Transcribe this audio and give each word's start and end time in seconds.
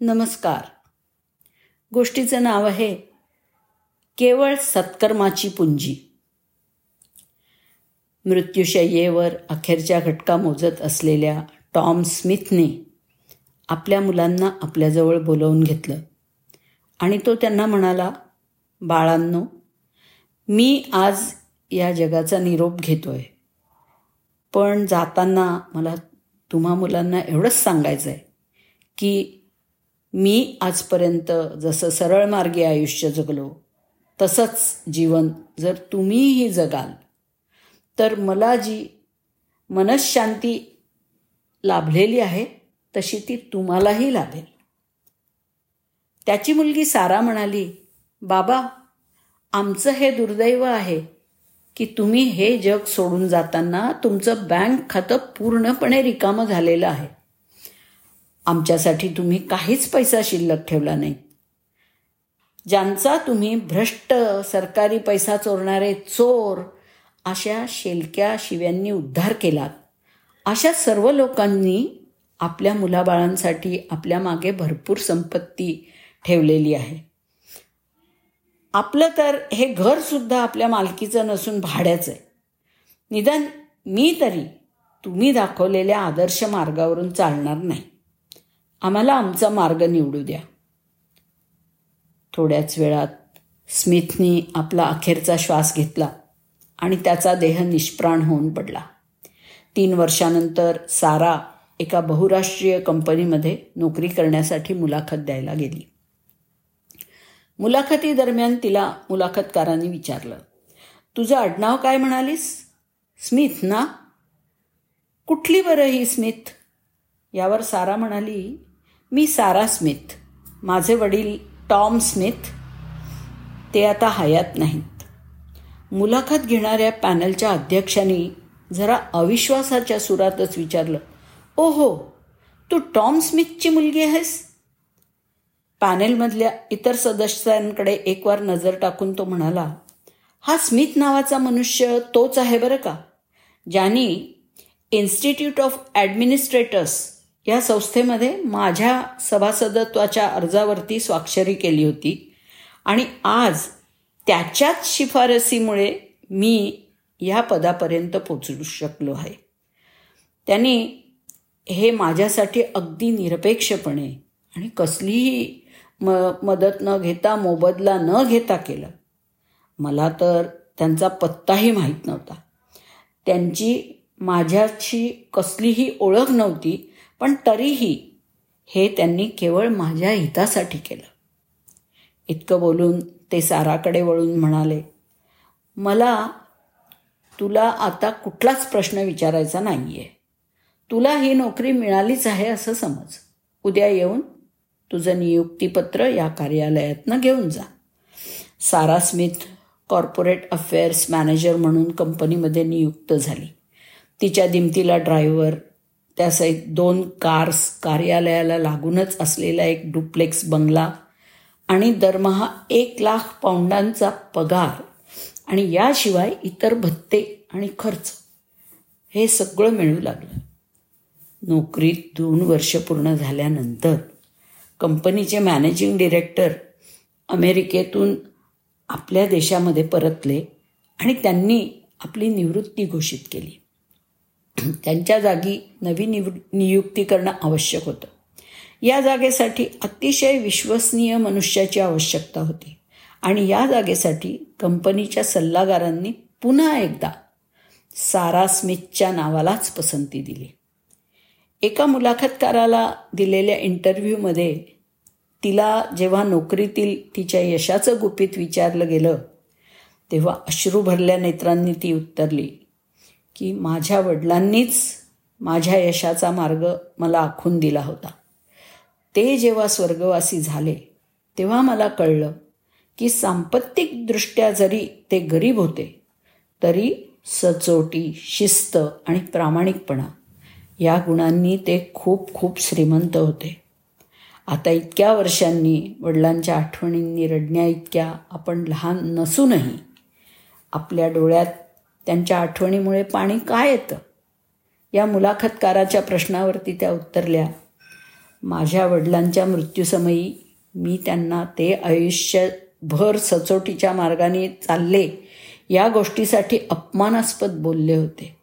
नमस्कार. 0.00 0.60
गोष्टीचं 1.94 2.42
नाव 2.42 2.66
आहे 2.66 2.96
केवळ 4.18 4.54
सत्कर्माची 4.54 5.48
पुंजी. 5.48 5.96
मृत्यूशय्येवर 8.24 9.34
अखेरच्या 9.50 10.00
घटका 10.00 10.36
मोजत 10.36 10.80
असलेल्या 10.80 11.42
टॉम 11.74 12.02
स्मिथने 12.02 12.84
आपल्या 13.68 14.00
मुलांना 14.00 14.50
आपल्याजवळ 14.62 15.22
बोलवून 15.22 15.62
घेतलं 15.62 15.96
आणि 17.00 17.18
तो 17.26 17.34
त्यांना 17.34 17.66
म्हणाला 17.66 18.10
बाळांनो 18.80 19.44
मी 20.48 20.84
आज 20.92 21.34
या 21.70 21.92
जगाचा 21.92 22.38
निरोप 22.38 22.80
घेतोय. 22.80 23.22
पण 24.54 24.86
जाताना 24.86 25.60
मला 25.74 25.94
तुम्हा 26.52 26.74
मुलांना 26.74 27.20
एवढंच 27.20 27.52
सांगायचं 27.52 28.10
आहे 28.10 28.18
की 28.98 29.34
मी 30.20 30.56
आजपर्यंत 30.60 31.32
जसं 31.60 31.90
सरळ 31.90 32.28
मार्गे 32.28 32.64
आयुष्य 32.64 33.10
जगलो 33.10 33.50
तसंच 34.22 34.82
जीवन 34.92 35.28
जर 35.60 35.74
तुम्हीही 35.92 36.48
जगाल 36.48 36.90
तर 37.98 38.14
मला 38.14 38.56
जी 38.56 38.86
मनशांती 39.70 40.82
लाभलेली 41.64 42.20
आहे 42.20 42.44
तशी 42.96 43.18
ती 43.18 43.36
तुम्हालाही 43.36 44.14
लाभेल. 44.14 44.44
त्याची 46.26 46.52
मुलगी 46.52 46.84
सारा 46.84 47.20
म्हणाली 47.20 47.70
बाबा 48.22 48.68
आमचं 49.52 49.90
हे 49.90 50.10
दुर्दैव 50.10 50.64
आहे 50.64 51.00
की 51.76 51.94
तुम्ही 51.98 52.22
हे 52.22 52.58
जग 52.58 52.84
सोडून 52.84 53.28
जाताना 53.28 53.92
तुमचं 54.04 54.46
बँक 54.48 54.90
खातं 54.90 55.16
पूर्णपणे 55.16 56.02
रिकामं 56.02 56.44
झालेलं 56.44 56.88
आहे. 56.88 57.17
आमच्यासाठी 58.48 59.08
तुम्ही 59.08 59.46
काहीच 59.46 59.90
पैसा 59.90 60.20
शिल्लक 60.24 60.68
ठेवला 60.68 60.96
नाही. 60.96 61.14
ज्यांचा 62.68 63.16
तुम्ही 63.16 63.56
भ्रष्ट 63.56 64.14
सरकारी 64.52 64.98
पैसा 64.98 65.36
चोरणारे 65.36 65.94
चोर 65.94 66.58
अशा 67.24 67.64
शेलक्या 67.68 68.36
शिव्यांनी 68.38 68.90
उद्धार 68.90 69.32
केलात. 69.32 69.70
अशा 70.46 70.72
सर्व 70.72 71.10
लोकांनी 71.10 72.08
आपल्या 72.40 72.74
मुलाबाळांसाठी 72.74 73.88
आपल्या 73.90 74.18
मागे 74.18 74.50
भरपूर 74.50 74.96
संपत्ती 74.96 75.92
ठेवलेली 76.24 76.74
आहे. 76.74 77.10
आपलं 78.74 79.08
तर 79.16 79.38
हे 79.52 79.74
घरसुद्धा 79.74 80.42
आपल्या 80.42 80.68
मालकीचं 80.68 81.26
नसून 81.26 81.60
भाड्याचं 81.60 82.12
आहे. 82.12 82.30
निदान 83.10 83.46
मी 83.86 84.18
तरी 84.20 84.44
तुम्ही 85.04 85.32
दाखवलेल्या 85.32 85.98
आदर्श 85.98 86.44
मार्गावरून 86.44 87.10
चालणार 87.10 87.56
नाही. 87.56 87.97
आम्हाला 88.80 89.12
आमचा 89.12 89.48
मार्ग 89.48 89.82
निवडू 89.82 90.22
द्या. 90.22 90.40
थोड्याच 92.36 92.78
वेळात 92.78 93.06
स्मिथनी 93.68 94.52
आपला 94.54 94.82
अखेरचा 94.82 95.36
श्वास 95.38 95.74
घेतला 95.76 96.08
आणि 96.78 96.96
त्याचा 96.96 97.34
देह 97.34 97.64
निष्प्राण 97.64 98.22
होऊन 98.22 98.54
पडला. 98.54 98.80
तीन 99.76 99.92
वर्षानंतर 99.92 100.86
सारा 100.86 101.40
एका 101.80 102.00
बहुराष्ट्रीय 102.00 102.80
कंपनीमध्ये 102.80 103.58
नोकरी 103.76 104.08
करण्यासाठी 104.08 104.74
मुलाखत 104.74 105.16
द्यायला 105.16 105.54
गेली. 105.54 105.92
मुलाखती 107.58 108.14
दरम्यान 108.14 108.56
तिला 108.62 108.92
मुलाखतकारांनी 109.10 109.88
विचारलं 109.88 110.38
तुझं 111.16 111.36
आडनाव 111.36 111.76
काय 111.76 111.96
म्हणालीस? 111.96 112.66
स्मिथ 113.18 113.64
ना? 113.64 113.86
कुठली 115.26 115.62
बरं 115.62 115.84
ही 115.84 116.06
स्मिथ? 116.06 116.50
यावर 117.32 117.60
सारा 117.60 117.96
म्हणाली 117.96 118.64
मी 119.12 119.26
सारा 119.26 119.66
स्मिथ. 119.66 120.12
माझे 120.62 120.94
वडील 120.94 121.38
टॉम 121.70 121.98
स्मिथ. 121.98 122.50
ते 123.74 123.84
आता 123.84 124.08
हयात 124.08 124.56
नाहीत. 124.56 125.02
मुलाखत 125.92 126.46
घेणाऱ्या 126.46 126.92
पॅनलच्या 126.92 127.50
अध्यक्षांनी 127.50 128.30
जरा 128.72 128.98
अविश्वासाच्या 129.12 129.98
सुरातच 130.00 130.58
विचारलं 130.58 130.98
ओ 131.56 131.70
हो 131.70 131.96
तू 132.70 132.78
टॉम 132.94 133.18
स्मिथची 133.20 133.68
मुलगी 133.68 134.02
आहेस? 134.02 134.44
पॅनेलमधल्या 135.80 136.50
इतर 136.70 136.96
सदस्यांकडे 136.96 137.92
एकवार 137.92 138.40
नजर 138.40 138.78
टाकून 138.78 139.12
तो 139.18 139.24
म्हणाला 139.24 139.74
हा 140.40 140.56
स्मिथ 140.56 140.98
नावाचा 140.98 141.38
मनुष्य 141.38 141.98
तोच 142.14 142.38
आहे 142.38 142.58
बरं 142.58 142.76
का 142.76 142.96
ज्याने 143.70 144.06
इन्स्टिट्यूट 144.92 145.60
ऑफ 145.60 145.78
ॲडमिनिस्ट्रेटर्स 145.94 147.17
या 147.48 147.60
संस्थेमध्ये 147.60 148.42
माझ्या 148.42 149.02
सभासदत्वाच्या 149.20 150.28
अर्जावरती 150.28 151.00
स्वाक्षरी 151.00 151.54
केली 151.54 151.84
होती. 151.84 152.34
आणि 152.84 153.06
आज 153.24 153.60
त्याच्याच 154.26 154.96
शिफारसीमुळे 154.96 155.98
मी 156.30 156.82
या 157.20 157.40
पदापर्यंत 157.40 158.16
पोचू 158.16 158.62
शकलो 158.62 159.14
आहे. 159.14 159.34
त्यांनी 160.46 161.02
हे 161.68 161.90
माझ्यासाठी 161.90 162.62
अगदी 162.74 163.10
निरपेक्षपणे 163.10 164.24
आणि 164.56 164.68
कसलीही 164.68 165.60
म 166.00 166.30
मदत 166.42 166.76
न 166.80 166.98
घेता 166.98 167.36
मोबदला 167.36 167.98
न 167.98 168.28
घेता 168.28 168.56
केलं. 168.56 168.88
मला 169.78 170.08
तर 170.20 170.46
त्यांचा 170.78 171.08
पत्ताही 171.08 171.70
माहीत 171.70 172.06
नव्हता. 172.06 172.34
त्यांची 173.26 174.02
माझ्याशी 174.18 175.28
कसलीही 175.34 175.96
ओळख 176.00 176.30
नव्हती. 176.30 176.94
पण 177.20 177.34
तरीही 177.46 178.10
हे 178.66 178.88
त्यांनी 178.96 179.28
केवळ 179.28 179.68
माझ्या 179.68 180.10
हितासाठी 180.10 180.78
केलं. 180.78 181.06
इतकं 182.28 182.60
बोलून 182.60 183.00
ते 183.32 183.40
साराकडे 183.40 184.02
वळून 184.02 184.36
म्हणाले 184.36 184.82
मला 185.76 186.30
तुला 187.40 187.62
आता 187.62 188.10
कुठलाच 188.10 188.70
प्रश्न 188.70 188.98
विचारायचा 188.98 189.60
नाही 189.60 189.98
आहे 189.98 190.16
तुला 190.90 191.18
ही 191.18 191.34
नोकरी 191.34 191.72
मिळालीच 191.72 192.26
आहे 192.26 192.46
असं 192.46 192.74
समज. 192.74 193.16
उद्या 193.64 193.86
येऊन 193.86 194.20
तुझं 194.92 195.18
नियुक्तीपत्र 195.18 196.06
या 196.06 196.28
कार्यालयातनं 196.28 197.20
घेऊन 197.20 197.48
जा. 197.50 197.62
Sarah 198.60 198.98
Smith 198.98 199.44
corporate 199.88 200.50
affairs 200.50 201.10
manager 201.10 201.56
म्हणून 201.56 201.90
कंपनीमध्ये 201.92 202.64
नियुक्त 202.64 203.12
झाली. 203.12 203.46
तिच्या 204.20 204.46
दिमतीला 204.46 204.96
ड्रायव्हर 204.96 205.54
त्यासहित 206.18 206.62
दोन 206.66 207.08
कार्स 207.08 207.80
कार्यालयाला 207.80 208.58
लागूनच 208.58 209.16
असलेला 209.20 209.64
एक 209.64 209.82
डुप्लेक्स 209.84 210.44
बंगला 210.44 210.92
आणि 211.68 211.92
दरमहा 211.92 212.48
एक 212.70 212.96
लाख 213.00 213.40
पाऊंडांचा 213.42 214.10
पगार 214.10 214.82
आणि 215.46 215.72
याशिवाय 215.72 216.34
इतर 216.44 216.74
भत्ते 216.74 217.46
आणि 217.52 217.68
खर्च. 217.78 218.12
हे 219.14 219.28
सगळं 219.28 219.70
मिळू 219.70 220.00
लागलं. 220.00 220.38
नोकरीत 221.42 221.94
दोन 222.16 222.40
वर्ष 222.40 222.76
पूर्ण 222.76 223.14
झाल्यानंतर 223.14 223.94
कंपनीचे 224.80 225.38
मॅनेजिंग 225.38 225.98
डिरेक्टर 225.98 226.52
अमेरिकेतून 227.28 228.14
आपल्या 228.88 229.26
देशामध्ये 229.26 229.86
परतले 229.86 230.44
आणि 230.98 231.14
त्यांनी 231.14 231.70
आपली 232.00 232.28
निवृत्ती 232.28 232.84
घोषित 232.84 233.18
केली. 233.32 233.62
त्यांच्या 234.84 235.18
जागी 235.18 235.76
नवी 235.82 236.06
निव 236.06 236.28
नियुक्ती 236.52 237.04
करणं 237.04 237.32
आवश्यक 237.42 237.84
होतं. 237.84 238.06
या 238.82 239.00
जागेसाठी 239.00 239.66
अतिशय 239.82 240.38
विश्वसनीय 240.38 241.16
मनुष्याची 241.16 241.80
आवश्यकता 241.80 242.40
होती. 242.40 242.76
आणि 243.22 243.48
या 243.48 243.66
जागेसाठी 243.70 244.54
कंपनीच्या 244.60 245.24
सल्लागारांनी 245.24 246.12
पुन्हा 246.42 246.78
एकदा 246.78 247.10
सारा 247.94 248.46
स्मिथच्या 248.46 249.12
नावालाच 249.12 249.70
पसंती 249.70 250.22
दिली. 250.22 250.46
एका 251.62 251.86
मुलाखतकाराला 251.86 252.92
दिलेल्या 253.12 253.58
इंटरव्ह्यूमध्ये 253.58 254.58
तिला 255.44 255.84
जेव्हा 255.98 256.22
नोकरीतील 256.22 257.16
तिच्या 257.16 257.40
यशाचं 257.40 257.96
गुपित 258.00 258.28
विचारलं 258.36 258.88
गेलं 258.88 259.18
तेव्हा 260.12 260.34
अश्रू 260.34 260.82
भरल्या 260.82 261.18
नेत्रांनी 261.18 261.72
ती 261.72 261.92
उत्तरली 261.92 262.48
की 263.38 263.52
माझ्या 263.52 264.00
वडिलांनीच 264.00 264.94
माझ्या 265.40 265.78
यशाचा 265.78 266.30
मार्ग 266.30 266.66
मला 266.98 267.18
आखून 267.18 267.58
दिला 267.58 267.80
होता. 267.80 268.10
ते 269.16 269.36
जेव्हा 269.36 269.66
स्वर्गवासी 269.66 270.40
झाले 270.40 270.74
तेव्हा 271.38 271.60
मला 271.60 271.88
कळलं 271.88 272.32
की 272.98 273.08
सांपत्तिकदृष्ट्या 273.08 274.50
जरी 274.50 274.86
ते 275.10 275.18
गरीब 275.18 275.58
होते 275.58 276.00
तरी 276.62 276.94
सचोटी 277.24 278.12
शिस्त 278.24 278.76
आणि 279.06 279.18
प्रामाणिकपणा 279.18 280.06
या 280.78 280.98
गुणांनी 281.06 281.56
ते 281.56 281.90
खूप 281.94 282.34
खूप 282.34 282.60
श्रीमंत 282.60 283.16
होते. 283.16 283.62
आता 284.46 284.70
इतक्या 284.70 285.12
वर्षांनी 285.12 285.94
वडिलांच्या 286.00 286.56
आठवणींनी 286.56 287.26
रडण्या 287.26 287.66
इतक्या 287.66 288.12
आपण 288.30 288.64
लहान 288.68 288.98
नसूनही 289.02 289.78
आपल्या 290.72 291.08
डोळ्यात 291.08 291.46
त्यांच्या 292.08 292.38
आठवणीमुळे 292.38 293.02
पाणी 293.02 293.38
काय 293.38 293.70
येतं? 293.70 293.96
या 294.92 295.06
मुलाखतकाराच्या 295.06 296.02
प्रश्नावरती 296.02 296.76
त्या 296.80 296.92
उत्तरल्या 296.92 297.48
माझ्या 298.42 298.86
वडिलांच्या 298.86 299.44
मृत्यूसमयी 299.46 300.34
मी 300.74 300.98
त्यांना 301.06 301.44
ते 301.44 301.72
आयुष्यभर 301.74 303.16
सचोटीच्या 303.16 303.92
मार्गाने 303.92 304.48
चालले 304.48 305.10
या 305.70 305.88
गोष्टीसाठी 305.88 306.58
अपमानास्पद 306.70 307.50
बोलले 307.50 307.96
होते. 307.96 308.36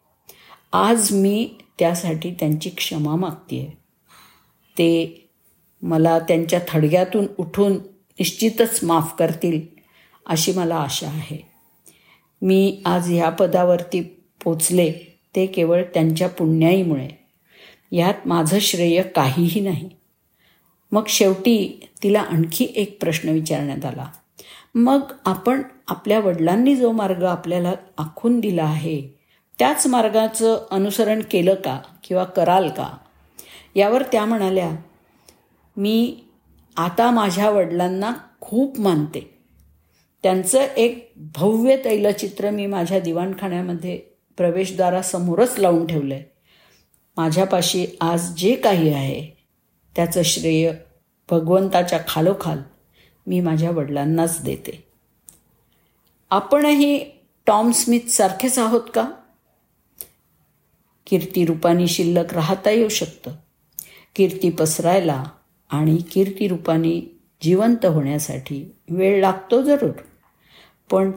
आज 0.72 1.12
मी 1.12 1.54
त्यासाठी 1.78 2.30
त्यांची 2.30 2.70
क्षमा 2.70 3.16
मागते 3.16 3.76
ते 4.78 4.90
मला 5.82 6.18
त्यांच्या 6.18 6.60
थडग्यातून 6.68 7.26
उठून 7.38 7.72
निश्चितच 7.72 8.80
माफ 8.82 9.14
करतील 9.18 9.60
अशी 10.26 10.52
मला 10.52 10.76
आशा 10.76 11.06
आहे. 11.06 11.55
मी 12.42 12.82
आज 12.86 13.10
ह्या 13.10 13.30
पदावरती 13.30 14.00
पोचले 14.44 15.18
ते 15.36 15.46
केवळ 15.46 15.82
त्यांच्या 15.82 16.28
पुण्याईमुळे. 16.28 17.08
यात 17.92 18.14
माझं 18.26 18.58
श्रेय 18.58 19.02
काहीही 19.02 19.60
नाही. 19.60 19.90
मग 20.92 21.02
शेवटी 21.08 21.88
तिला 22.02 22.20
आणखी 22.20 22.72
एक 22.76 23.00
प्रश्न 23.00 23.28
विचारण्यात 23.28 23.84
आला. 23.84 24.06
मग 24.74 25.00
आपण 25.24 25.62
आपल्या 25.88 26.20
वडिलांनी 26.20 26.76
जो 26.76 26.92
मार्ग 26.92 27.22
आपल्याला 27.22 27.72
आखून 27.98 28.40
दिला 28.40 28.64
आहे 28.64 29.02
त्याच 29.58 29.86
मार्गाचं 29.86 30.66
अनुसरण 30.70 31.22
केलं 31.30 31.54
का 31.54 31.80
किंवा 32.04 32.24
कराल 32.24 32.68
का? 32.68 32.96
यावर 33.74 34.02
त्या 34.02 34.24
म्हणाल्या 34.24 34.70
मी 35.76 36.16
आता 36.76 37.10
माझ्या 37.10 37.50
वडिलांना 37.50 38.12
खूप 38.40 38.80
मानते. 38.80 39.35
त्यांचं 40.22 40.60
एक 40.60 41.12
भव्य 41.16 41.76
तैलचित्र 41.84 42.50
मी 42.50 42.66
माझ्या 42.66 43.00
दिवाणखान्यामध्ये 43.00 43.96
प्रवेशद्वारासमोरच 44.36 45.58
लावून 45.58 45.86
ठेवलं 45.86 46.14
आहे 46.14 46.24
माझ्यापाशी 47.16 47.86
आज 48.00 48.32
जे 48.36 48.54
काही 48.54 48.92
आहे 48.92 49.36
त्याचं 49.96 50.22
श्रेय 50.22 50.72
भगवंताच्या 51.30 52.00
खालोखाल 52.08 52.58
मी 53.26 53.40
माझ्या 53.40 53.70
वडिलांनाच 53.70 54.42
देते. 54.42 54.84
आपणही 56.30 57.04
टॉम 57.46 57.70
स्मिथ 57.70 58.08
सारखेच 58.08 58.58
आहोत 58.58 58.80
का? 58.94 59.10
कीर्तिरूपानी 61.06 61.88
शिल्लक 61.88 62.34
राहता 62.34 62.70
येऊ 62.70 62.88
शकतं. 62.88 63.30
कीर्ती 64.14 64.50
पसरायला 64.50 65.24
आणि 65.68 65.96
कीर्तिरूपानी 65.96 67.15
जिवंत 67.42 67.86
होण्यासाठी 67.86 68.74
वेळ 68.90 69.20
लागतो 69.20 69.62
जरूर. 69.62 69.90
पण 70.90 71.10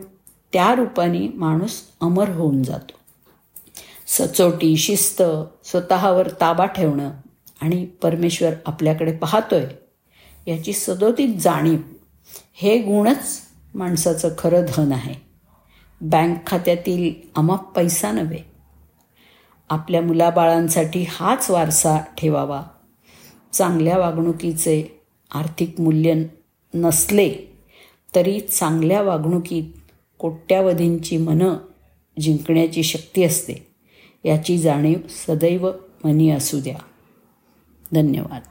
त्या 0.54 0.75
रूपाने 0.75 1.27
माणूस 1.27 1.81
अमर 2.01 2.30
होऊन 2.30 2.63
जातो. 2.63 3.00
सचोटी 4.07 4.77
शिस्त 4.77 5.24
स्वतःवर 5.63 6.30
ताबा 6.42 6.66
ठेवणं 6.66 7.12
आणि 7.62 7.86
परमेश्वर 7.86 8.54
आपल्याकडे 8.66 9.12
पाहतोय 9.12 9.66
याची 10.48 10.74
सदोतीत 10.74 11.36
जाणीव 11.39 11.77
हे 12.54 12.80
गुणच 12.80 13.39
माणसाचं 13.75 14.30
खरं 14.38 14.66
धन 14.69 14.92
आहे. 14.92 15.13
बँक 16.01 16.48
खात्यातील 16.48 17.27
अमाप 17.36 17.75
पैसा 17.75 18.12
नव्हे. 18.12 18.39
आपल्या 19.69 20.01
मुलाबाळांसाठी 20.01 21.06
हाच 21.10 21.50
वारसा 21.50 21.98
ठेवावा. 22.18 22.63
चांगल्या 23.54 23.98
वागणुकीचे 23.98 24.99
आर्थिक 25.34 25.80
मूल्य 25.80 26.24
नसले 26.74 27.36
तरी 28.16 28.40
चांगल्या 28.40 29.02
वागणुकीत 29.02 29.64
कोट्यावधींची 30.20 31.18
मनं 31.18 31.54
जिंकण्याची 32.20 32.84
शक्ती 32.84 33.24
असते. 33.24 33.68
याची 34.26 34.58
जाणीव 34.58 34.98
सदैव 35.10 35.72
मनी 36.04 36.30
असू 36.30 36.60
द्या. 36.60 36.78
धन्यवाद. 37.94 38.42